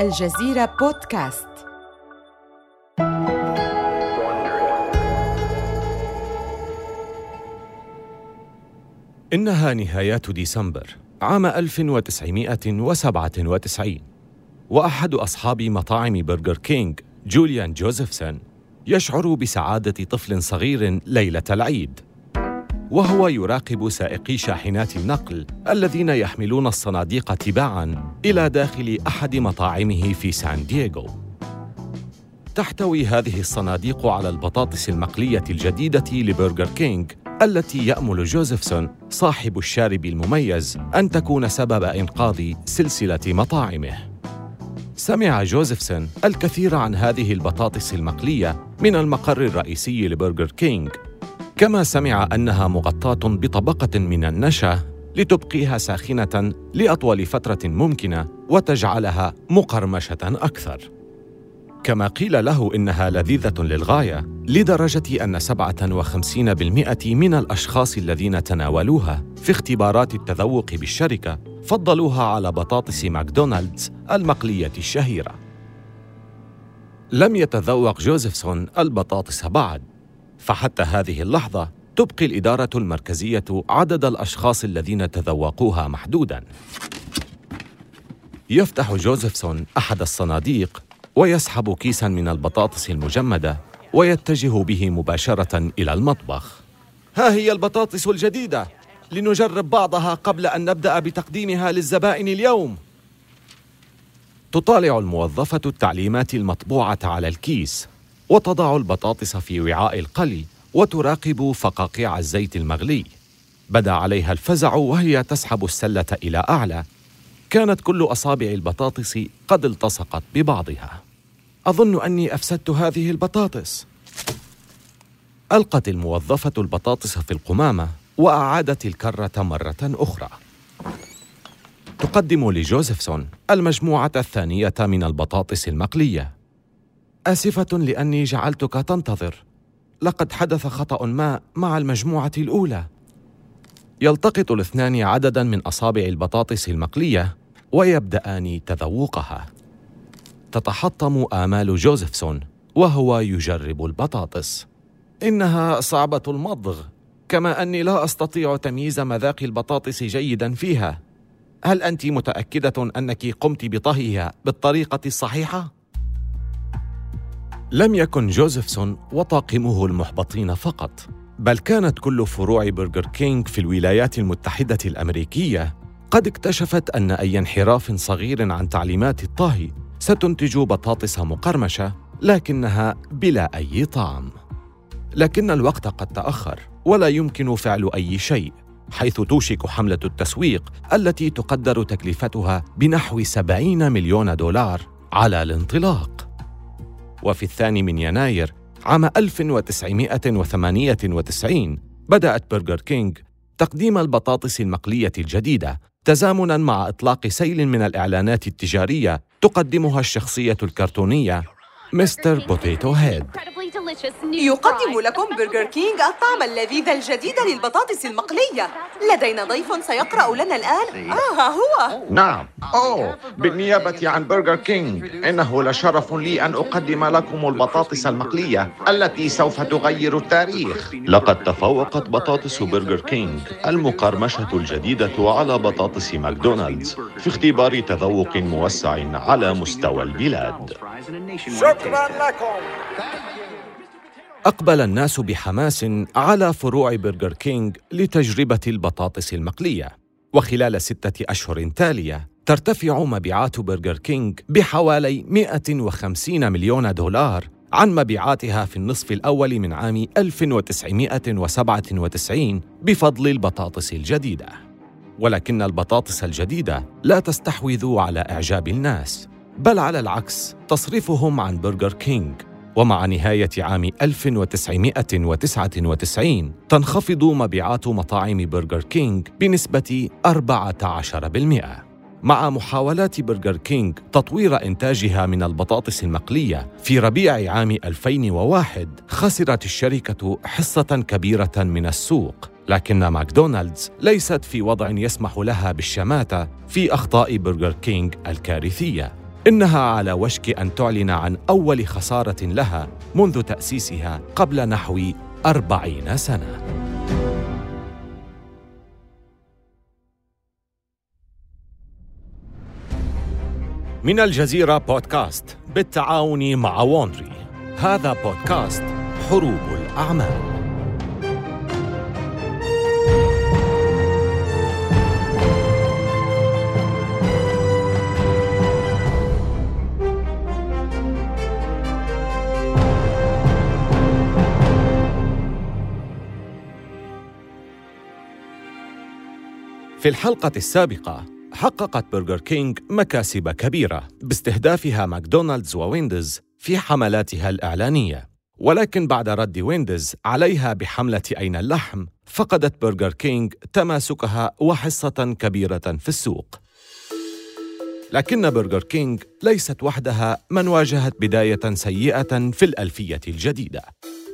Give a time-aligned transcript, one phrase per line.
[0.00, 1.46] الجزيرة بودكاست.
[9.32, 13.98] إنها نهايات ديسمبر عام 1997
[14.70, 18.40] وأحد أصحاب مطاعم برجر كينج جوليان جوزيفسون
[18.86, 22.00] يشعر بسعادة طفل صغير ليلة العيد.
[22.90, 30.66] وهو يراقب سائقي شاحنات النقل الذين يحملون الصناديق تباعاً إلى داخل أحد مطاعمه في سان
[30.66, 31.06] دييغو
[32.54, 40.78] تحتوي هذه الصناديق على البطاطس المقلية الجديدة لبرجر كينج التي يأمل جوزيفسون صاحب الشارب المميز
[40.94, 44.10] أن تكون سبب إنقاذ سلسلة مطاعمه.
[44.96, 50.88] سمع جوزيفسون الكثير عن هذه البطاطس المقلية من المقر الرئيسي لبرجر كينج،
[51.60, 54.78] كما سمع أنها مغطاة بطبقة من النشا
[55.16, 60.90] لتبقيها ساخنة لأطول فترة ممكنة وتجعلها مقرمشة أكثر.
[61.84, 70.14] كما قيل له إنها لذيذة للغاية لدرجة أن 57% من الأشخاص الذين تناولوها في اختبارات
[70.14, 75.34] التذوق بالشركة فضلوها على بطاطس ماكدونالدز المقلية الشهيرة.
[77.12, 79.89] لم يتذوق جوزيفسون البطاطس بعد،
[80.40, 86.44] فحتى هذه اللحظة تبقي الإدارة المركزية عدد الأشخاص الذين تذوقوها محدوداً.
[88.50, 90.82] يفتح جوزيفسون أحد الصناديق
[91.16, 93.56] ويسحب كيسا من البطاطس المجمدة
[93.92, 96.60] ويتجه به مباشرة إلى المطبخ.
[97.16, 98.66] ها هي البطاطس الجديدة!
[99.12, 102.76] لنجرب بعضها قبل أن نبدأ بتقديمها للزبائن اليوم.
[104.52, 107.88] تطالع الموظفة التعليمات المطبوعة على الكيس.
[108.30, 113.04] وتضع البطاطس في وعاء القلي وتراقب فقاقيع الزيت المغلي.
[113.70, 116.84] بدا عليها الفزع وهي تسحب السلة إلى أعلى.
[117.50, 121.02] كانت كل أصابع البطاطس قد التصقت ببعضها.
[121.66, 123.86] أظن أني أفسدت هذه البطاطس.
[125.52, 127.88] ألقت الموظفة البطاطس في القمامة
[128.18, 130.28] وأعادت الكرة مرة أخرى.
[131.98, 136.39] تقدم لجوزيفسون المجموعة الثانية من البطاطس المقلية.
[137.26, 139.44] أسفة لأني جعلتك تنتظر.
[140.02, 142.86] لقد حدث خطأ ما مع المجموعة الأولى.
[144.00, 147.36] يلتقط الاثنان عددا من أصابع البطاطس المقلية
[147.72, 149.46] ويبدأان تذوقها.
[150.52, 152.40] تتحطم آمال جوزيفسون
[152.74, 154.66] وهو يجرب البطاطس.
[155.22, 156.82] إنها صعبة المضغ
[157.28, 161.00] كما أني لا أستطيع تمييز مذاق البطاطس جيدا فيها.
[161.64, 165.79] هل أنت متأكدة أنك قمت بطهيها بالطريقة الصحيحة؟
[167.72, 171.06] لم يكن جوزيفسون وطاقمه المحبطين فقط
[171.38, 175.76] بل كانت كل فروع برجر كينج في الولايات المتحدة الأمريكية
[176.10, 181.92] قد اكتشفت أن أي انحراف صغير عن تعليمات الطهي ستنتج بطاطس مقرمشة
[182.22, 184.30] لكنها بلا أي طعم.
[185.14, 188.52] لكن الوقت قد تأخر ولا يمكن فعل أي شيء
[188.92, 194.80] حيث توشك حملة التسويق التي تقدر تكلفتها بنحو 70 مليون دولار
[195.12, 196.29] على الانطلاق.
[197.22, 198.54] وفي الثاني من يناير
[198.84, 203.18] عام 1998 بدأت برجر كينج
[203.58, 211.42] تقديم البطاطس المقلية الجديدة تزامنا مع إطلاق سيل من الإعلانات التجارية تقدمها الشخصية الكرتونية
[211.92, 212.46] Mr.
[212.46, 213.26] Potato Head.
[214.32, 218.68] يقدم لكم برجر كينج الطعم اللذيذ الجديد للبطاطس المقلية.
[219.14, 221.10] لدينا ضيف سيقرأ لنا الآن.
[221.12, 222.02] آه هو.
[222.10, 222.46] نعم.
[222.74, 229.60] أوه بالنيابة عن برجر كينج إنه لشرف لي أن أقدم لكم البطاطس المقلية التي سوف
[229.60, 230.94] تغير التاريخ.
[231.06, 239.54] لقد تفوقت بطاطس برجر كينج المقرمشة الجديدة على بطاطس ماكدونالدز في اختبار تذوق موسع على
[239.54, 240.72] مستوى البلاد.
[241.60, 242.60] شكرا لكم.
[244.46, 245.86] أقبل الناس بحماس
[246.16, 249.96] على فروع برجر كينج لتجربة البطاطس المقلية.
[250.34, 258.76] وخلال ستة أشهر تالية ترتفع مبيعات برجر كينج بحوالي 150 مليون دولار عن مبيعاتها في
[258.76, 264.46] النصف الأول من عام 1997 بفضل البطاطس الجديدة.
[265.18, 269.28] ولكن البطاطس الجديدة لا تستحوذ على إعجاب الناس
[269.58, 272.42] بل على العكس تصرفهم عن برجر كينج
[272.80, 280.30] ومع نهاية عام 1999 تنخفض مبيعات مطاعم برجر كينج بنسبة 14%
[282.22, 290.38] مع محاولات برجر كينج تطوير إنتاجها من البطاطس المقلية في ربيع عام 2001 خسرت الشركة
[290.44, 292.50] حصة كبيرة من السوق.
[292.68, 299.19] لكن ماكدونالدز ليست في وضع يسمح لها بالشماتة في أخطاء برجر كينج الكارثية.
[299.46, 305.00] إنها على وشك أن تعلن عن أول خسارة لها منذ تأسيسها قبل نحو
[305.46, 306.60] أربعين سنة.
[314.04, 317.32] من الجزيرة بودكاست بالتعاون مع وونري.
[317.78, 318.84] هذا بودكاست
[319.28, 320.59] حروب الأعمال.
[340.00, 348.28] في الحلقة السابقة حققت برجر كينج مكاسب كبيرة باستهدافها ماكدونالدز وويندز في حملاتها الإعلانية.
[348.58, 356.08] ولكن بعد رد ويندز عليها بحملة أين اللحم فقدت برجر كينج تماسكها وحصة كبيرة في
[356.08, 356.54] السوق.
[358.12, 363.82] لكن برجر كينج ليست وحدها من واجهت بداية سيئة في الألفية الجديدة.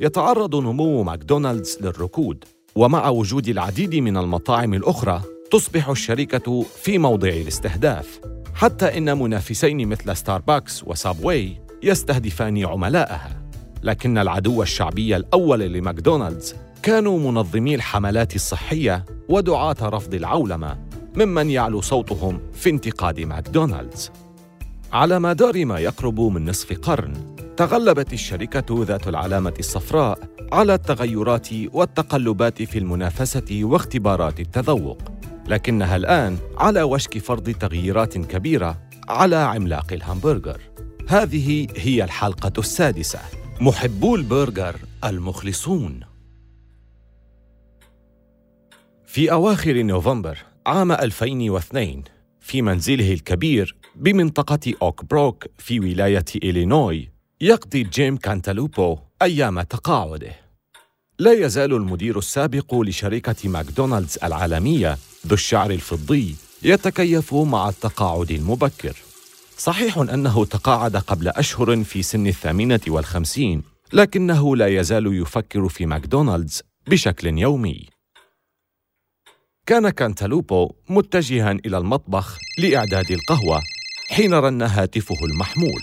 [0.01, 2.45] يتعرض نمو ماكدونالدز للركود
[2.77, 8.21] ومع وجود العديد من المطاعم الأخرى تصبح الشركة في موضع الاستهداف
[8.55, 13.43] حتى إن منافسين مثل ستاربكس وسابواي يستهدفان عملائها
[13.83, 20.79] لكن العدو الشعبي الأول لماكدونالدز كانوا منظمي الحملات الصحية ودعاة رفض العولمة
[21.17, 24.11] ممن يعلو صوتهم في انتقاد ماكدونالدز.
[24.93, 30.19] على مدار ما يقرب من نصف قرن تغلبت الشركة ذات العلامة الصفراء
[30.53, 35.16] على التغيرات والتقلبات في المنافسة واختبارات التذوق.
[35.49, 38.79] لكنها الآن على وشك فرض تغييرات كبيرة
[39.09, 40.61] على عملاق الهامبرجر.
[41.09, 43.21] هذه هي الحلقة السادسة
[43.61, 46.01] محبو البرجر المخلصون.
[49.07, 52.03] في أواخر نوفمبر عام 2002
[52.41, 57.11] في منزله الكبير بمنطقة أوك بروك في ولاية إلينوي
[57.41, 60.46] يقضي جيم كانتالوبو أيام تقاعده.
[61.19, 68.97] لا يزال المدير السابق لشركة ماكدونالدز العالمية ذو الشعر الفضي يتكيف مع التقاعد المبكر.
[69.59, 76.63] صحيح أنه تقاعد قبل أشهر في سن الثامنة والخمسين لكنه لا يزال يفكر في ماكدونالدز
[76.87, 77.87] بشكل يومي.
[79.67, 83.61] كان كانتالوبو متجها إلى المطبخ لإعداد القهوة
[84.11, 85.83] حين رن هاتفه المحمول.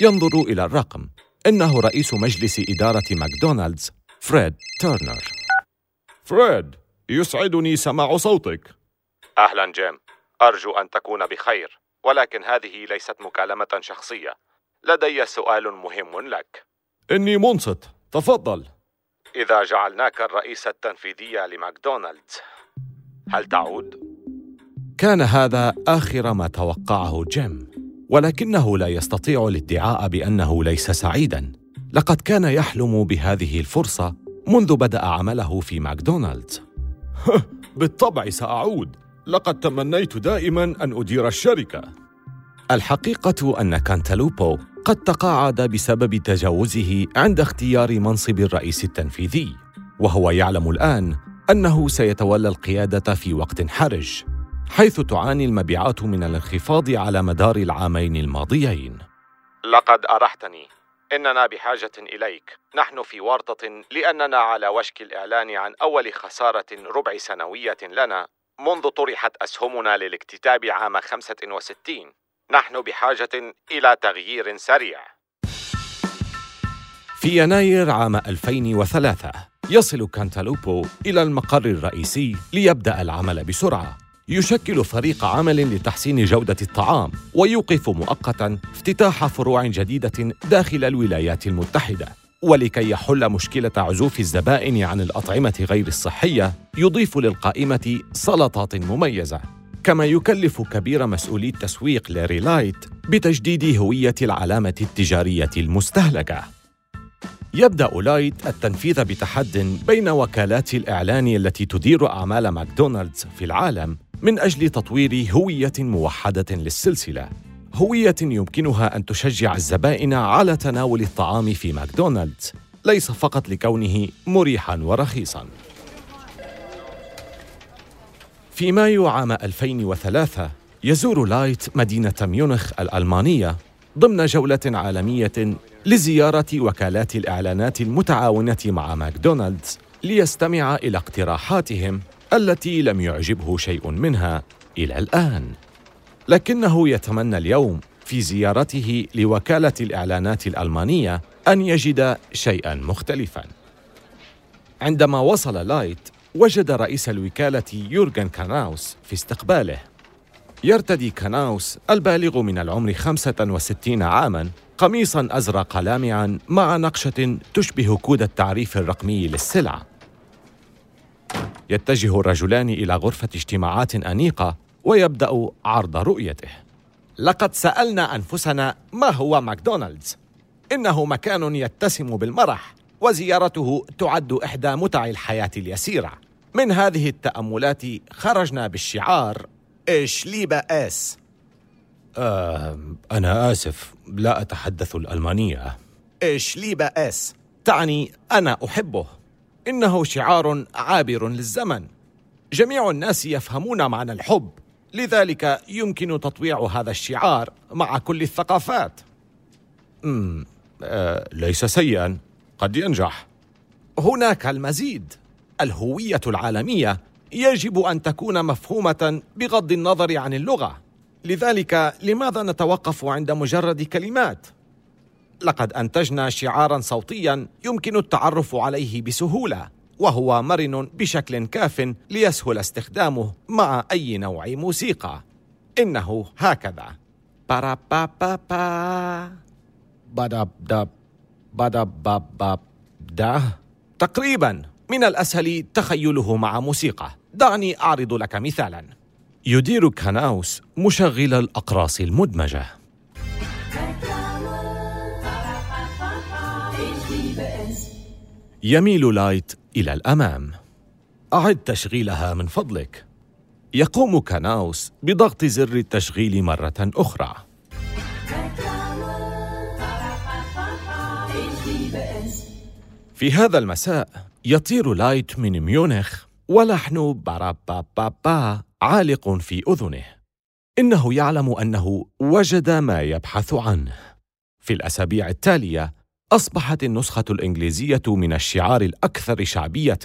[0.00, 1.08] ينظر إلى الرقم
[1.46, 3.90] إنه رئيس مجلس إدارة ماكدونالدز
[4.26, 5.24] فريد تيرنر.
[6.24, 6.74] فريد
[7.08, 8.60] يسعدني سماع صوتك.
[9.38, 9.98] أهلا جيم.
[10.42, 14.32] أرجو أن تكون بخير ولكن هذه ليست مكالمة شخصية.
[14.84, 16.66] لدي سؤال مهم لك.
[17.10, 17.90] إني منصت.
[18.12, 18.64] تفضل.
[19.36, 22.40] إذا جعلناك الرئيس التنفيذي لماكدونالدز
[23.30, 24.00] هل تعود؟
[24.98, 27.70] كان هذا آخر ما توقعه جيم
[28.10, 31.65] ولكنه لا يستطيع الادعاء بأنه ليس سعيدا.
[31.96, 34.14] لقد كان يحلم بهذه الفرصة
[34.48, 36.62] منذ بدأ عمله في ماكدونالدز.
[37.76, 38.96] بالطبع سأعود.
[39.26, 41.82] لقد تمنيت دائما أن أدير الشركة.
[42.70, 49.56] الحقيقة أن كانتالوبو قد تقاعد بسبب تجاوزه عند اختيار منصب الرئيس التنفيذي
[50.00, 51.16] وهو يعلم الآن
[51.50, 54.24] أنه سيتولى القيادة في وقت حرج
[54.68, 58.98] حيث تعاني المبيعات من الانخفاض على مدار العامين الماضيين.
[59.72, 60.76] لقد أرحتني.
[61.12, 62.58] إننا بحاجة إليك.
[62.74, 68.26] نحن في ورطة لأننا على وشك الإعلان عن أول خسارة ربع سنوية لنا
[68.60, 72.12] منذ طرحت أسهمنا للاكتتاب عام 65
[72.50, 75.00] نحن بحاجة إلى تغيير سريع.
[77.20, 79.32] في يناير عام 2003
[79.70, 84.05] يصل كانتالوبو إلى المقر الرئيسي ليبدأ العمل بسرعة.
[84.28, 92.08] يشكل فريق عمل لتحسين جودة الطعام ويوقف مؤقتا افتتاح فروع جديدة داخل الولايات المتحدة.
[92.42, 99.40] ولكي يحل مشكلة عزوف الزبائن عن الأطعمة غير الصحية يضيف للقائمة سلطات مميزة.
[99.84, 106.56] كما يكلف كبير مسؤولي التسويق لاري لايت بتجديد هوية العلامة التجارية المستهلكة.
[107.54, 114.68] يبدأ لايت التنفيذ بتحد بين وكالات الإعلان التي تدير أعمال ماكدونالدز في العالم من أجل
[114.70, 117.28] تطوير هوية موحدة للسلسلة.
[117.74, 122.52] هوية يمكنها أن تشجع الزبائن على تناول الطعام في ماكدونالدز.
[122.84, 125.46] ليس فقط لكونه مريحا ورخيصا.
[128.52, 130.50] في مايو عام 2003
[130.84, 133.56] يزور لايت مدينة ميونخ الألمانية
[133.98, 135.56] ضمن جولة عالمية
[135.86, 142.00] لزيارة وكالات الإعلانات المتعاونة مع ماكدونالدز ليستمع إلى اقتراحاتهم
[142.32, 144.42] التي لم يعجبه شيء منها
[144.78, 145.52] إلى الآن.
[146.28, 153.44] لكنه يتمنى اليوم في زيارته لوكالة الإعلانات الألمانية أن يجد شيئا مختلفا.
[154.82, 155.98] عندما وصل لايت
[156.34, 159.78] وجد رئيس الوكالة يورغن كاناوس في استقباله.
[160.64, 168.76] يرتدي كاناوس البالغ من العمر 65 عاماً قميصاً أزرق لامعاً مع نقشة تشبه كود التعريف
[168.76, 169.95] الرقمي للسلعة.
[171.70, 176.48] يتجه الرجلان إلى غرفة اجتماعات أنيقة ويبدأ عرض رؤيته.
[177.18, 180.16] لقد سألنا أنفسنا ما هو ماكدونالدز؟
[180.72, 186.12] إنه مكان يتسم بالمرح وزيارته تعد إحدى متع الحياة اليسيرة.
[186.54, 189.46] من هذه التأملات خرجنا بالشعار
[189.88, 191.18] Ich liebe es.
[192.16, 192.78] آه
[193.12, 195.76] أنا آسف لا أتحدث الألمانية.
[196.22, 199.06] Ich liebe es تعني أنا أحبه.
[199.68, 201.86] إنه شعار عابر للزمن.
[202.52, 204.50] جميع الناس يفهمون معنى الحب
[204.94, 209.00] لذلك يمكن تطويع هذا الشعار مع كل الثقافات.
[210.02, 210.46] مم.
[210.82, 212.18] آه ليس سيئا
[212.58, 213.26] قد ينجح.
[213.98, 215.12] هناك المزيد.
[215.60, 217.00] الهوية العالمية
[217.32, 220.80] يجب أن تكون مفهومة بغض النظر عن اللغة.
[221.24, 224.46] لذلك لماذا نتوقف عند مجرد كلمات؟
[225.42, 233.84] لقد أنتجنا شعارا صوتيا يمكن التعرف عليه بسهولة وهو مرن بشكل كاف ليسهل استخدامه مع
[233.92, 235.22] أي نوع موسيقى.
[235.78, 236.96] إنه هكذا.
[237.48, 239.30] بارا با با با
[240.14, 240.88] بدب دب
[241.54, 242.60] بدب باب باب
[243.00, 243.42] ده
[243.98, 247.10] تقريبا من الأسهل تخيله مع موسيقى.
[247.34, 248.84] دعني أعرض لك مثالا.
[249.46, 252.66] يدير كاناوس مشغل الأقراص المدمجة.
[258.68, 260.52] يميل لايت إلى الأمام.
[261.32, 263.04] أعد تشغيلها من فضلك.
[263.74, 267.34] يقوم كاناوس بضغط زر التشغيل مرة أخرى.
[273.14, 274.08] في هذا المساء
[274.44, 280.04] يطير لايت من ميونخ ولحن بارابا بابا عالق في أذنه.
[280.78, 283.96] إنه يعلم أنه وجد ما يبحث عنه.
[284.60, 285.95] في الأسابيع التالية
[286.32, 289.98] أصبحت النسخة الإنجليزية من الشعار الأكثر شعبية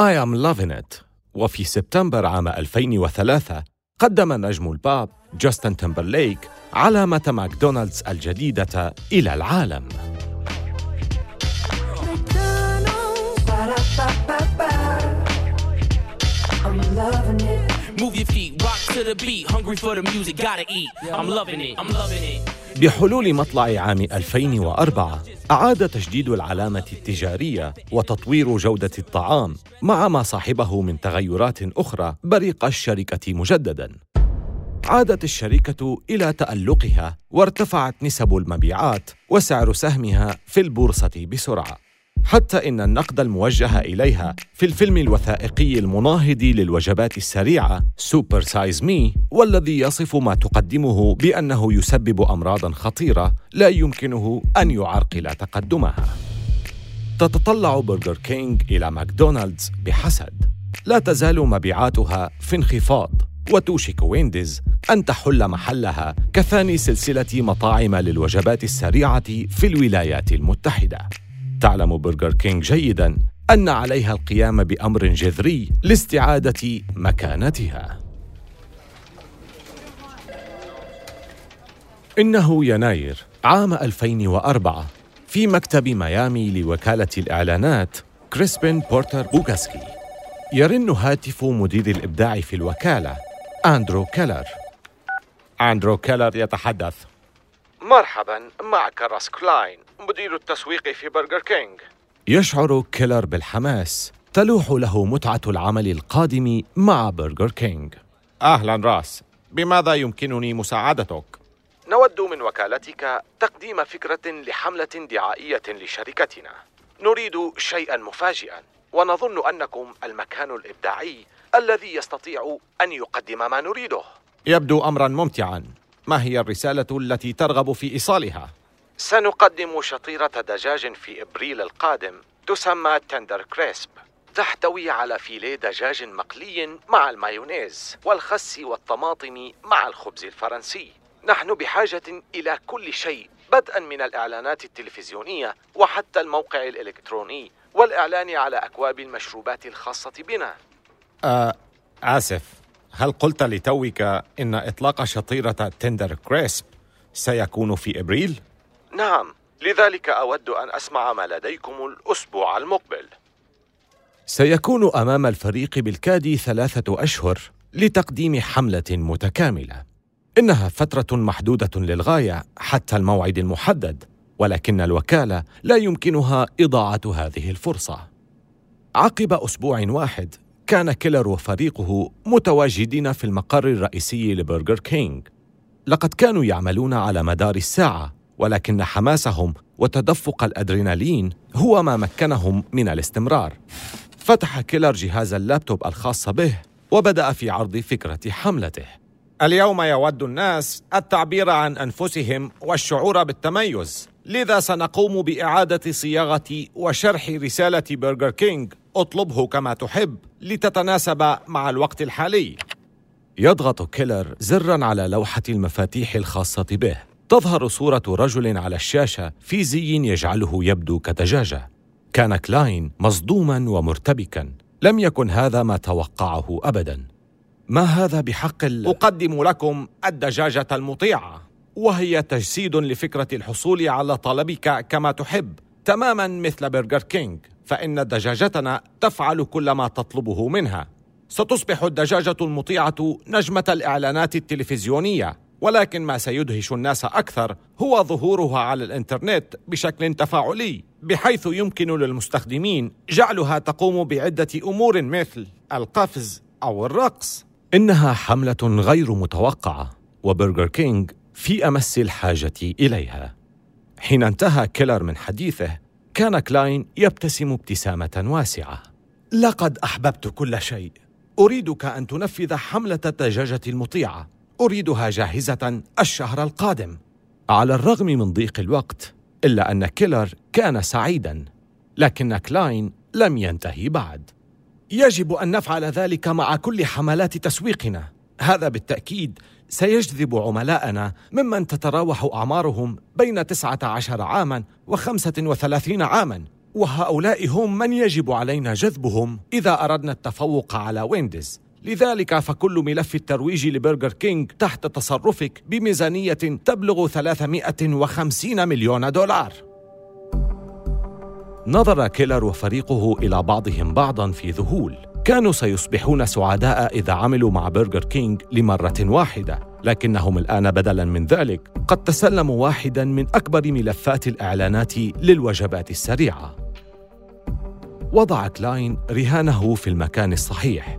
[0.00, 1.02] I am loving it
[1.34, 3.64] وفي سبتمبر عام 2003
[4.00, 5.08] قدم نجم البوب
[5.40, 6.38] جاستن تمبرليك
[6.72, 9.88] علامة ماكدونالدز الجديدة إلى العالم
[17.98, 20.88] Move your feet, rock to the beat, hungry for the music, gotta eat.
[21.12, 22.55] I'm loving it, I'm loving it.
[22.80, 31.00] بحلول مطلع عام 2004 أعاد تجديد العلامة التجارية وتطوير جودة الطعام مع ما صاحبه من
[31.00, 33.88] تغيرات أخرى بريق الشركة مجدداً.
[34.84, 41.85] عادت الشركة إلى تألقها وارتفعت نسب المبيعات وسعر سهمها في البورصة بسرعة.
[42.26, 49.78] حتى إن النقد الموجه إليها في الفيلم الوثائقي المناهض للوجبات السريعة Super Size Me والذي
[49.78, 56.06] يصف ما تقدمه بأنه يسبب أمراضا خطيرة لا يمكنه أن يعرقل تقدمها.
[57.18, 60.44] تتطلع برجر كينج إلى ماكدونالدز بحسد.
[60.86, 63.10] لا تزال مبيعاتها في انخفاض
[63.50, 71.08] وتوشك وينديز أن تحل محلها كثاني سلسلة مطاعم للوجبات السريعة في الولايات المتحدة.
[71.60, 73.16] تعلم برجر كينج جيدا
[73.50, 77.98] أن عليها القيام بأمر جذري لاستعادة مكانتها.
[82.18, 84.86] إنه يناير عام 2004
[85.26, 87.96] في مكتب ميامي لوكالة الإعلانات
[88.32, 89.80] كريسبين بورتر بوغاسكي.
[90.52, 93.16] يرن هاتف مدير الإبداع في الوكالة
[93.66, 94.44] أندرو كيلر.
[95.60, 96.94] أندرو كيلر يتحدث.
[97.80, 101.80] مرحبا معك راس كلاين مدير التسويق في برجر كينج
[102.28, 107.94] يشعر كيلر بالحماس تلوح له متعة العمل القادم مع برجر كينج
[108.42, 111.24] أهلا راس بماذا يمكنني مساعدتك؟
[111.88, 116.50] نود من وكالتك تقديم فكرة لحملة دعائية لشركتنا.
[117.00, 124.02] نريد شيئا مفاجئا ونظن أنكم المكان الإبداعي الذي يستطيع أن يقدم ما نريده.
[124.46, 125.64] يبدو أمرا ممتعا.
[126.06, 128.50] ما هي الرسالة التي ترغب في إيصالها؟
[128.96, 133.88] سنقدم شطيرة دجاج في إبريل القادم تسمى تندر كريسب
[134.34, 140.92] تحتوي على فيليه دجاج مقلي مع المايونيز والخس والطماطم مع الخبز الفرنسي.
[141.24, 142.02] نحن بحاجة
[142.34, 150.12] إلى كل شيء بدءا من الإعلانات التلفزيونية وحتى الموقع الإلكتروني والإعلان على أكواب المشروبات الخاصة
[150.28, 150.54] بنا.
[151.24, 151.54] آه
[152.02, 152.42] آسف.
[152.98, 154.02] هل قلت لتوك
[154.40, 156.64] إن إطلاق شطيرة تندر كريسب
[157.12, 158.40] سيكون في إبريل؟
[158.96, 163.06] نعم لذلك أود أن أسمع ما لديكم الأسبوع المقبل.
[164.26, 167.38] سيكون أمام الفريق بالكاد ثلاثة أشهر
[167.72, 169.82] لتقديم حملة متكاملة.
[170.38, 174.04] إنها فترة محدودة للغاية حتى الموعد المحدد
[174.38, 178.08] ولكن الوكالة لا يمكنها إضاعة هذه الفرصة.
[178.94, 180.34] عقب أسبوع واحد
[180.66, 185.28] كان كيلر وفريقه متواجدين في المقر الرئيسي لبرجر كينج
[185.86, 193.52] لقد كانوا يعملون على مدار الساعة ولكن حماسهم وتدفق الأدرينالين هو ما مكنهم من الاستمرار.
[194.18, 196.58] فتح كيلر جهاز اللابتوب الخاص به
[196.90, 198.84] وبدأ في عرض فكرة حملته.
[199.42, 208.30] اليوم يود الناس التعبير عن أنفسهم والشعور بالتميز لذا سنقوم بإعادة صياغة وشرح رسالة برجر
[208.30, 212.56] كينج أطلبه كما تحب لتتناسب مع الوقت الحالي.
[213.38, 216.96] يضغط كيلر زرا على لوحة المفاتيح الخاصة به.
[217.28, 221.70] تظهر صورة رجل على الشاشة في زي يجعله يبدو كدجاجة.
[222.12, 224.52] كان كلاين مصدوما ومرتبكا.
[224.82, 227.06] لم يكن هذا ما توقعه أبدا.
[227.68, 228.86] ما هذا بحق ال...
[228.86, 231.42] أقدم لكم الدجاجة المطيعة.
[231.76, 235.52] وهي تجسيد لفكرة الحصول على طلبك كما تحب.
[235.84, 237.38] تماما مثل برجر كينج.
[237.66, 240.88] فإن دجاجتنا تفعل كل ما تطلبه منها.
[241.28, 249.54] ستصبح الدجاجة المطيعة نجمة الإعلانات التلفزيونية ولكن ما سيدهش الناس أكثر هو ظهورها على الإنترنت
[249.68, 257.46] بشكل تفاعلي بحيث يمكن للمستخدمين جعلها تقوم بعدة أمور مثل القفز أو الرقص.
[257.74, 259.90] إنها حملة غير متوقعة
[260.22, 263.34] وبرجر كينج في أمس الحاجة إليها.
[263.98, 265.85] حين انتهى كيلر من حديثه
[266.16, 268.82] كان كلاين يبتسم ابتسامة واسعة.
[269.32, 270.92] لقد أحببت كل شيء.
[271.38, 274.28] أريدك أن تنفذ حملة الدجاجة المطيعة.
[274.60, 276.98] أريدها جاهزة الشهر القادم.
[277.50, 281.44] على الرغم من ضيق الوقت إلا أن كيلر كان سعيدا.
[281.96, 284.30] لكن كلاين لم ينتهي بعد.
[284.90, 288.08] يجب أن نفعل ذلك مع كل حملات تسويقنا.
[288.40, 289.38] هذا بالتأكيد
[289.68, 296.44] سيجذب عملاءنا ممن تتراوح أعمارهم بين 19 عاما و35 عاما.
[296.74, 303.66] وهؤلاء هم من يجب علينا جذبهم إذا أردنا التفوق على وينديز لذلك فكل ملف الترويج
[303.66, 306.32] لبرجر كينج تحت تصرفك بميزانية
[306.64, 309.52] تبلغ 350 مليون دولار.
[311.66, 314.96] نظر كيلر وفريقه إلى بعضهم بعضا في ذهول.
[315.26, 319.60] كانوا سيصبحون سعداء إذا عملوا مع برجر كينج لمرة واحدة.
[319.84, 321.60] لكنهم الآن بدلا من ذلك.
[321.88, 326.56] قد تسلموا واحدا من أكبر ملفات الإعلانات للوجبات السريعة.
[328.12, 330.98] وضع كلاين رهانه في المكان الصحيح.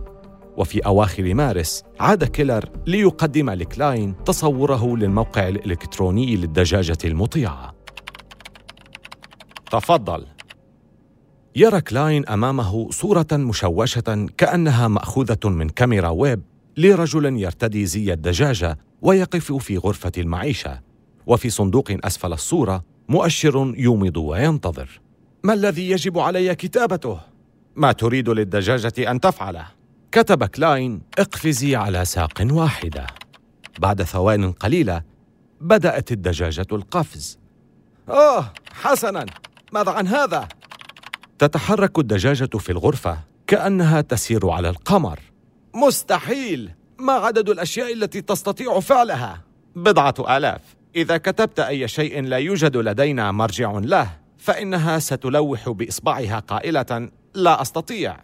[0.56, 7.74] وفي أواخر مارس عاد كيلر ليقدم لكلاين تصوره للموقع الإلكتروني للدجاجة المطيعة.
[9.70, 10.26] تفضل.
[11.60, 16.42] يرى كلاين أمامه صورة مشوشة كأنها مأخوذة من كاميرا ويب
[16.76, 20.80] لرجل يرتدي زي الدجاجة ويقف في غرفة المعيشة.
[21.26, 25.00] وفي صندوق أسفل الصورة مؤشر يومض وينتظر.
[25.44, 27.20] ما الذي يجب علي كتابته؟
[27.76, 29.66] ما تريد للدجاجة أن تفعله؟
[30.12, 33.06] كتب كلاين اقفزي على ساق واحدة.
[33.78, 35.02] بعد ثوان قليلة
[35.60, 37.38] بدأت الدجاجة القفز.
[38.08, 39.26] أوه حسنا.
[39.72, 40.48] ماذا عن هذا؟
[41.38, 45.20] تتحرك الدجاجة في الغرفة كأنها تسير على القمر.
[45.74, 46.70] مستحيل!
[46.98, 49.44] ما عدد الأشياء التي تستطيع فعلها؟
[49.76, 50.60] بضعة آلاف.
[50.96, 58.16] إذا كتبت أي شيء لا يوجد لدينا مرجع له فإنها ستلوح بإصبعها قائلة لا أستطيع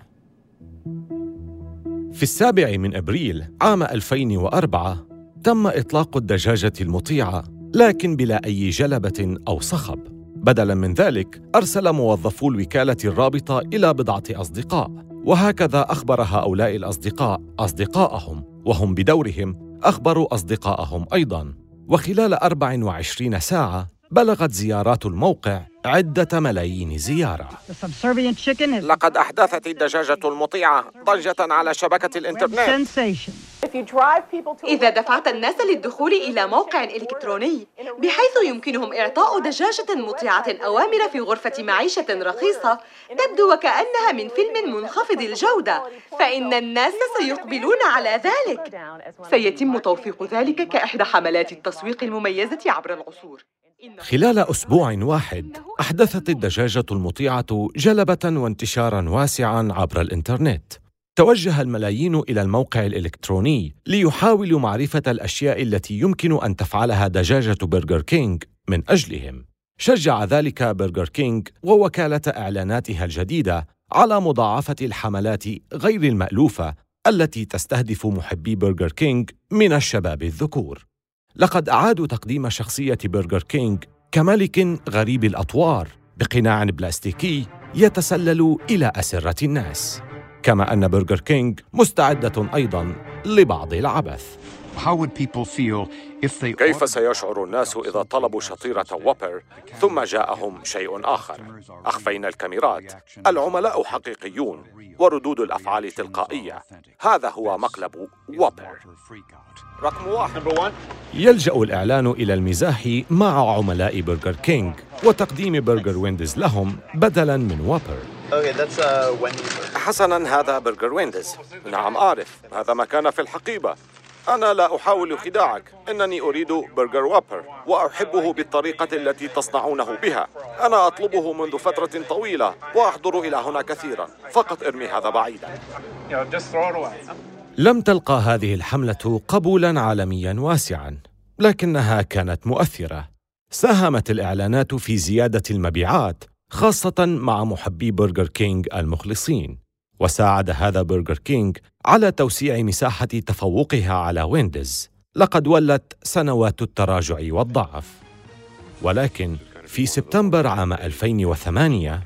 [2.13, 5.07] في السابع من أبريل عام 2004
[5.45, 10.14] تم إطلاق الدجاجة المطيعة لكن بلا أي جلبة أو صخب.
[10.45, 14.91] بدلا من ذلك أرسل موظفو الوكالة الرابطة إلى بضعة أصدقاء
[15.25, 21.55] وهكذا أخبر هؤلاء الأصدقاء اصدقائهم وهم بدورهم أخبروا اصدقائهم أيضا.
[21.89, 27.49] وخلال 24 ساعة بلغت زيارات الموقع عدة ملايين زيارة.
[28.81, 32.59] لقد أحدثت الدجاجة المطيعة ضجة على شبكة الإنترنت.
[34.65, 37.67] إذا دفعت الناس للدخول إلى موقع إلكتروني
[37.99, 45.21] بحيث يمكنهم إعطاء دجاجة مطيعة أوامر في غرفة معيشة رخيصة تبدو وكأنها من فيلم منخفض
[45.21, 45.83] الجودة
[46.19, 48.81] فإن الناس سيقبلون على ذلك.
[49.31, 53.45] سيتم توثيق ذلك كإحدى حملات التسويق المميزة عبر العصور.
[53.99, 60.84] خلال أسبوع واحد أحدثت الدجاجة المطيعة جلبة وانتشارا واسعا عبر الإنترنت.
[61.17, 68.43] توجه الملايين إلى الموقع الإلكتروني ليحاولوا معرفة الأشياء التي يمكن أن تفعلها دجاجة برجر كينج
[68.69, 69.45] من أجلهم.
[69.79, 76.75] شجع ذلك برجر كينج ووكالة إعلاناتها الجديدة على مضاعفة الحملات غير المألوفة
[77.07, 80.87] التي تستهدف محبي برجر كينج من الشباب الذكور.
[81.37, 90.01] لقد أعادوا تقديم شخصية برجر كينج كملك غريب الأطوار بقناع بلاستيكي يتسلل إلى أسرة الناس.
[90.45, 94.37] كما أن برجر كينج مستعدة أيضا لبعض العبث.
[96.43, 99.43] كيف سيشعر الناس إذا طلبوا شطيرة ووبر
[99.81, 101.41] ثم جاءهم شيء آخر؟
[101.87, 102.93] أخفينا الكاميرات.
[103.27, 104.63] العملاء حقيقيون
[104.99, 106.63] وردود الأفعال تلقائية.
[107.01, 108.79] هذا هو مقلب ووبر
[109.83, 110.73] رقم واحد.
[111.15, 118.14] يلجأ الإعلان إلى المزاح مع عملاء برجر كينج وتقديم برجر وينديز لهم بدلاً من ووبر
[119.75, 121.37] حسناً هذا برجر وينديز.
[121.71, 122.41] نعم أعرف.
[122.53, 123.75] هذا ما كان في الحقيبة.
[124.29, 125.65] أنا لا أحاول خداعك.
[125.91, 130.27] إنني أريد برجر ووبر وأحبه بالطريقة التي تصنعونه بها.
[130.61, 134.09] أنا أطلبه منذ فترة طويلة وأحضر إلى هنا كثيرا.
[134.31, 135.59] فقط ارمي هذا بعيدا.
[137.59, 140.99] لم تلقى هذه الحملة قبولا عالميا واسعا
[141.39, 143.09] لكنها كانت مؤثرة.
[143.51, 146.25] ساهمت الإعلانات في زيادة المبيعات.
[146.55, 149.59] خاصة مع محبي برجر كينج المخلصين.
[150.01, 157.99] وساعد هذا برجر كينج على توسيع مساحة تفوقها على وينديز لقد ولت سنوات التراجع والضعف.
[158.83, 159.37] ولكن
[159.75, 162.01] في سبتمبر عام 2008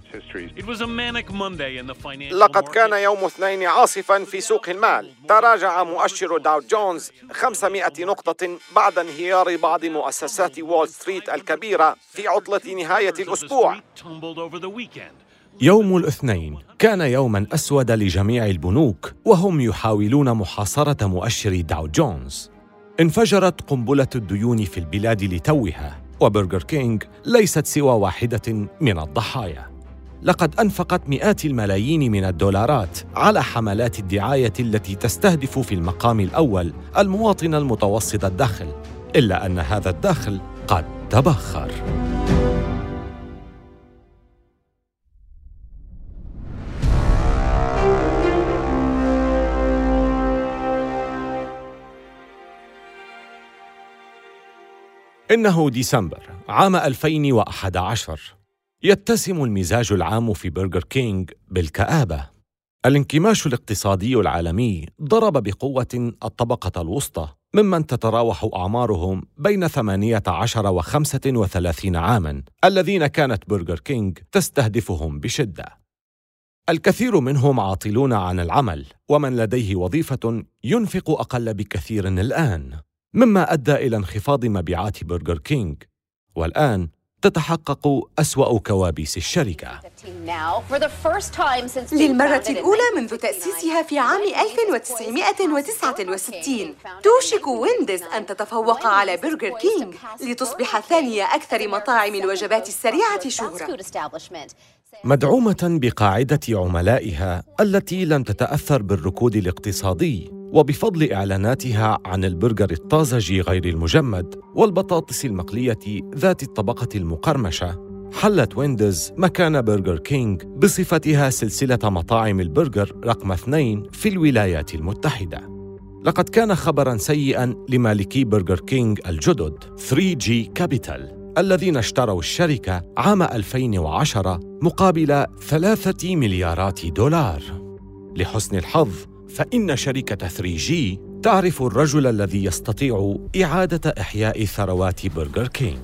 [2.30, 5.10] لقد كان يوم اثنين عاصفا في سوق المال.
[5.28, 12.74] تراجع مؤشر داو جونز 500 نقطة بعد انهيار بعض مؤسسات وول ستريت الكبيرة في عطلة
[12.82, 13.80] نهاية الأسبوع.
[15.60, 22.50] يوم الاثنين كان يوما أسود لجميع البنوك وهم يحاولون محاصرة مؤشر داو جونز.
[23.00, 26.07] انفجرت قنبلة الديون في البلاد لتوها.
[26.20, 29.66] وبرجر كينج ليست سوى واحدة من الضحايا.
[30.22, 37.54] لقد أنفقت مئات الملايين من الدولارات على حملات الدعاية التي تستهدف في المقام الأول المواطن
[37.54, 38.66] المتوسط الدخل
[39.16, 41.70] إلا أن هذا الدخل قد تبخر.
[55.30, 58.20] إنه ديسمبر عام 2011
[58.82, 62.28] يتسم المزاج العام في برجر كينج بالكآبة.
[62.86, 72.42] الانكماش الاقتصادي العالمي ضرب بقوة الطبقة الوسطى ممن تتراوح أعمارهم بين 18 و 35 عاماً
[72.64, 75.78] الذين كانت برجر كينج تستهدفهم بشدة.
[76.68, 82.87] الكثير منهم عاطلون عن العمل ومن لديه وظيفة ينفق أقل بكثير الآن.
[83.14, 85.82] مما أدى إلى انخفاض مبيعات برجر كينج
[86.36, 86.88] والآن
[87.22, 89.80] تتحقق أسوأ كوابيس الشركة.
[91.92, 100.80] للمرة الأولى منذ تأسيسها في عام 1969 توشك وينديز أن تتفوق على برجر كينج لتصبح
[100.80, 103.78] ثانية أكثر مطاعم الوجبات السريعة شهرة
[105.04, 110.37] مدعومة بقاعدة عملائها التي لم تتأثر بالركود الاقتصادي.
[110.52, 115.78] وبفضل إعلاناتها عن البرجر الطازج غير المجمد والبطاطس المقلية
[116.14, 117.88] ذات الطبقة المقرمشة.
[118.12, 125.58] حلت وينديز مكان برجر كينج بصفتها سلسلة مطاعم البرجر رقم اثنين في الولايات المتحدة.
[126.04, 129.54] لقد كان خبرا سيئا لمالكي برجر كينج الجدد
[129.90, 137.42] 3G كابيتال الذين اشتروا الشركة عام 2010 مقابل ثلاثة مليارات دولار.
[138.16, 138.90] لحسن الحظ
[139.28, 140.72] فإن شركة 3G
[141.22, 145.78] تعرف الرجل الذي يستطيع إعادة إحياء ثروات برجر كينج.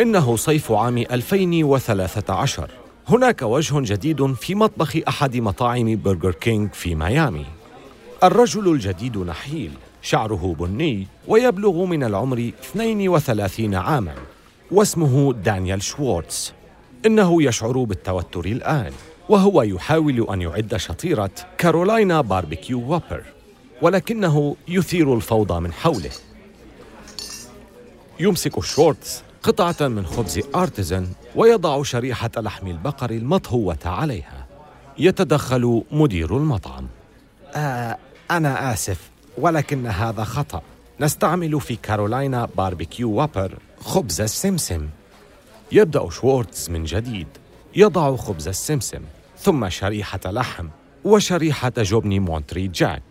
[0.00, 2.70] إنه صيف عام 2013
[3.08, 7.46] هناك وجه جديد في مطبخ أحد مطاعم برجر كينج في ميامي.
[8.24, 9.70] الرجل الجديد نحيل
[10.02, 14.14] شعره بني ويبلغ من العمر 32 عاماً
[14.70, 16.52] واسمه دانيال شوارتز
[17.06, 18.92] إنه يشعر بالتوتر الآن.
[19.30, 23.24] وهو يحاول أن يعد شطيرة كارولاينا باربيكيو وابر
[23.82, 26.10] ولكنه يثير الفوضى من حوله.
[28.20, 34.46] يمسك شورتز قطعة من خبز آرتيزن ويضع شريحة لحم البقر المطهوة عليها.
[34.98, 36.88] يتدخل مدير المطعم.
[37.54, 37.98] آه
[38.30, 40.62] أنا آسف ولكن هذا خطأ.
[41.00, 44.88] نستعمل في كارولاينا باربيكيو وابر خبز السمسم.
[45.72, 47.28] يبدأ شوارتز من جديد.
[47.76, 49.00] يضع خبز السمسم.
[49.42, 50.68] ثم شريحة لحم
[51.04, 53.02] وشريحة جبن مونتري جاك.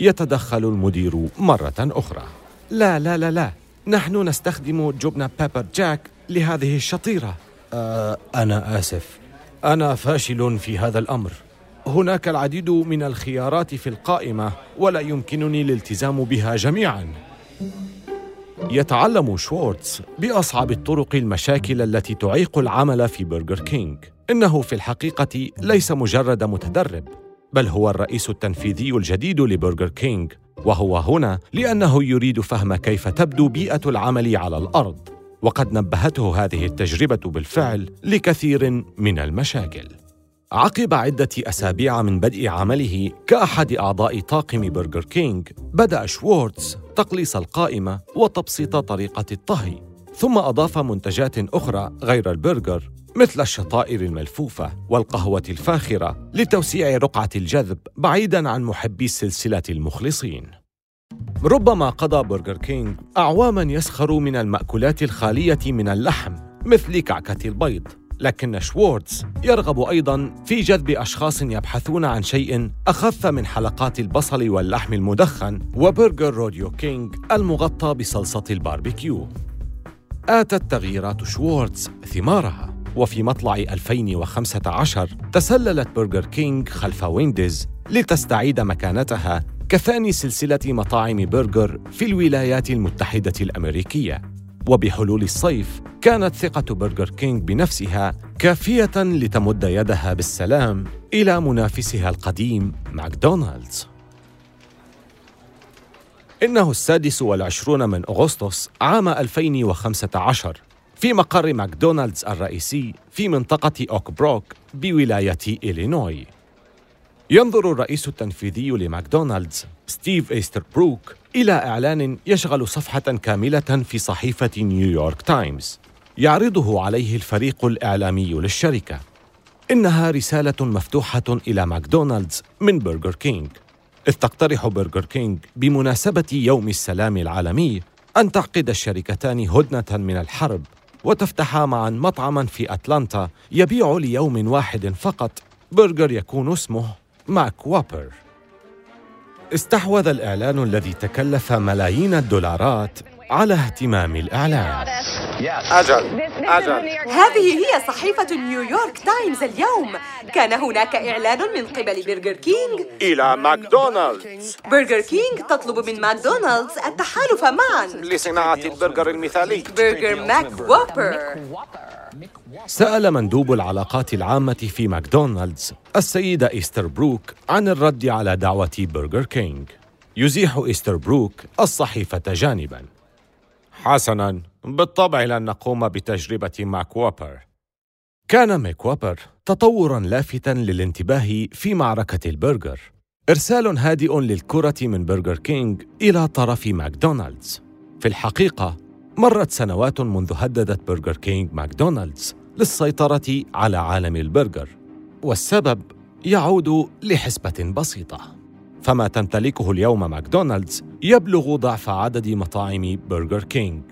[0.00, 2.22] يتدخل المدير مرة أخرى.
[2.70, 3.50] لا لا لا لا.
[3.86, 7.36] نحن نستخدم جبن بيبر جاك لهذه الشطيرة.
[7.72, 9.18] آه أنا آسف.
[9.64, 11.32] أنا فاشل في هذا الأمر.
[11.86, 17.06] هناك العديد من الخيارات في القائمة ولا يمكنني الالتزام بها جميعاً.
[18.70, 23.98] يتعلم شوارتز بأصعب الطرق المشاكل التي تعيق العمل في برجر كينج.
[24.30, 27.08] إنه في الحقيقة ليس مجرد متدرب
[27.52, 30.32] بل هو الرئيس التنفيذي الجديد لبرجر كينج
[30.64, 35.08] وهو هنا لأنه يريد فهم كيف تبدو بيئة العمل على الأرض.
[35.42, 39.88] وقد نبهته هذه التجربة بالفعل لكثير من المشاكل.
[40.54, 48.00] عقب عدة أسابيع من بدء عمله كأحد أعضاء طاقم برجر كينج بدأ شوارتز تقليص القائمة
[48.16, 49.82] وتبسيط طريقة الطهي
[50.14, 58.48] ثم أضاف منتجات أخرى غير البرجر مثل الشطائر الملفوفة والقهوة الفاخرة لتوسيع رقعة الجذب بعيداً
[58.48, 60.50] عن محبي السلسلة المخلصين.
[61.44, 66.34] ربما قضى برجر كينج أعواماً يسخر من المأكولات الخالية من اللحم
[66.66, 68.03] مثل كعكة البيض.
[68.20, 74.92] لكن شوارتز يرغب أيضا في جذب أشخاص يبحثون عن شيء أخف من حلقات البصل واللحم
[74.92, 79.28] المدخن وبرجر روديو كينج المغطى بصلصة الباربيكيو.
[80.28, 82.74] آتت تغييرات شوارتز ثمارها.
[82.96, 92.04] وفي مطلع 2015 تسللت برجر كينج خلف وينديز لتستعيد مكانتها كثاني سلسلة مطاعم برجر في
[92.04, 94.33] الولايات المتحدة الأمريكية.
[94.68, 103.88] وبحلول الصيف كانت ثقة برجر كينج بنفسها كافية لتمد يدها بالسلام إلى منافسها القديم ماكدونالدز.
[106.42, 110.60] إنه السادس والعشرون من أغسطس عام 2015
[110.94, 116.26] في مقر ماكدونالدز الرئيسي في منطقة أوك بروك بولاية إلينوي
[117.30, 125.22] ينظر الرئيس التنفيذي لماكدونالدز ستيف إيستر بروك إلى إعلان يشغل صفحة كاملة في صحيفة نيويورك
[125.22, 125.80] تايمز
[126.18, 129.00] يعرضه عليه الفريق الإعلامي للشركة.
[129.70, 133.48] إنها رسالة مفتوحة إلى ماكدونالدز من برجر كينج.
[134.08, 137.80] إذ تقترح برجر كينج بمناسبة يوم السلام العالمي
[138.16, 140.62] أن تعقد الشركتان هدنة من الحرب
[141.04, 145.42] وتفتحا معا مطعما في أتلانتا يبيع ليوم واحد فقط.
[145.72, 148.06] برجر يكون اسمه ماك وابر
[149.54, 152.98] استحوذ الإعلان الذي تكلف ملايين الدولارات
[153.30, 154.84] على اهتمام الإعلام.
[155.70, 156.20] أجل.
[156.44, 156.88] أجل.
[157.10, 159.92] هذه هي صحيفة نيويورك تايمز اليوم.
[160.34, 164.56] كان هناك إعلان من قبل برجر كينج إلى ماكدونالدز.
[164.70, 167.86] برجر كينج تطلب من ماكدونالدز التحالف معا.
[167.86, 169.64] لصناعة البرجر المثالي.
[169.76, 171.36] برجر ماك ووبر.
[172.66, 179.68] سأل مندوب العلاقات العامة في ماكدونالدز السيد إيستر بروك عن الرد على دعوة برجر كينج
[180.16, 182.93] يزيح إيستر بروك الصحيفة جانباً.
[183.84, 187.38] حسناً بالطبع لن نقوم بتجربة ماك ووبر.
[188.28, 192.80] كان ماك ووبر تطوراً لافتا للانتباه في معركة البرجر.
[193.30, 197.62] إرسال هادئ للكرة من برجر كينج إلى طرف ماكدونالدز.
[198.00, 198.76] في الحقيقة
[199.18, 204.68] مرت سنوات منذ هددت برجر كينج ماكدونالدز للسيطرة على عالم البرجر
[205.22, 205.82] والسبب
[206.24, 208.33] يعود لحسبة بسيطة.
[208.84, 213.82] فما تمتلكه اليوم ماكدونالدز يبلغ ضعف عدد مطاعم برجر كينج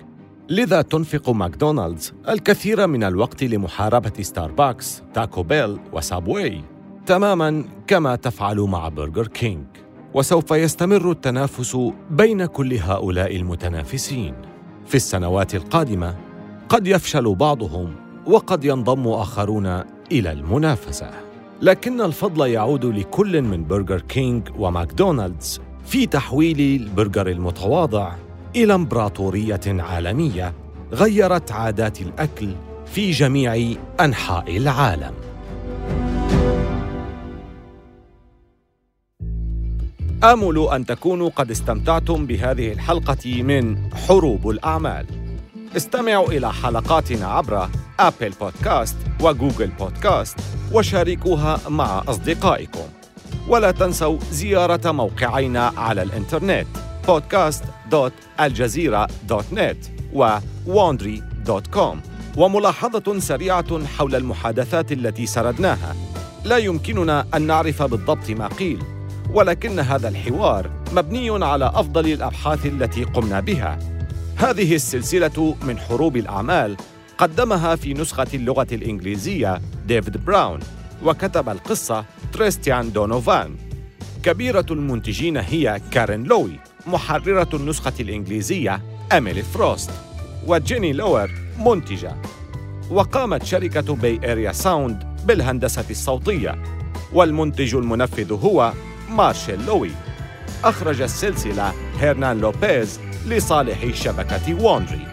[0.48, 6.60] لذا تنفق ماكدونالدز الكثير من الوقت لمحاربة ستاربكس، تاكو بيل وسابواي.
[7.06, 9.64] تماما كما تفعل مع برجر كينج
[10.14, 11.78] وسوف يستمر التنافس
[12.10, 14.34] بين كل هؤلاء المتنافسين.
[14.86, 16.16] في السنوات القادمة
[16.68, 17.94] قد يفشل بعضهم
[18.26, 19.66] وقد ينضم آخرون
[20.12, 21.10] إلى المنافسة.
[21.62, 28.12] لكن الفضل يعود لكل من برجر كينج وماكدونالدز في تحويل البرجر المتواضع
[28.56, 30.52] إلى إمبراطورية عالمية
[30.92, 32.48] غيرت عادات الأكل
[32.86, 35.12] في جميع أنحاء العالم.
[40.24, 45.21] آمل أن تكونوا قد استمتعتم بهذه الحلقة من حروب الأعمال.
[45.76, 47.68] استمعوا إلى حلقاتنا عبر
[48.00, 50.38] أبل بودكاست وجوجل بودكاست
[50.72, 52.88] وشاركوها مع أصدقائكم.
[53.48, 56.66] ولا تنسوا زيارة موقعينا على الإنترنت
[57.08, 59.76] podcast.aljazeera.net
[60.14, 61.96] و wandry.com
[62.36, 65.96] وملاحظة سريعة حول المحادثات التي سردناها.
[66.44, 68.82] لا يمكننا أن نعرف بالضبط ما قيل
[69.30, 73.91] ولكن هذا الحوار مبني على أفضل الأبحاث التي قمنا بها.
[74.42, 76.76] هذه السلسلة من حروب الأعمال
[77.18, 80.60] قدمها في نسخة اللغة الإنجليزية ديفيد براون
[81.04, 83.56] وكتب القصة تريستيان دونوفان.
[84.22, 89.90] كبيرة المنتجين هي كارين لوي محررة النسخة الإنجليزية أميلي فروست
[90.46, 92.16] وجيني لوير منتجة.
[92.90, 96.62] وقامت شركة Bay Area Sound بالهندسة الصوتية
[97.12, 98.72] والمنتج المنفذ هو
[99.10, 99.90] مارشيل لوي.
[100.64, 105.06] أخرج السلسلة هيرنان لوبيز لصالح شبكة Wondery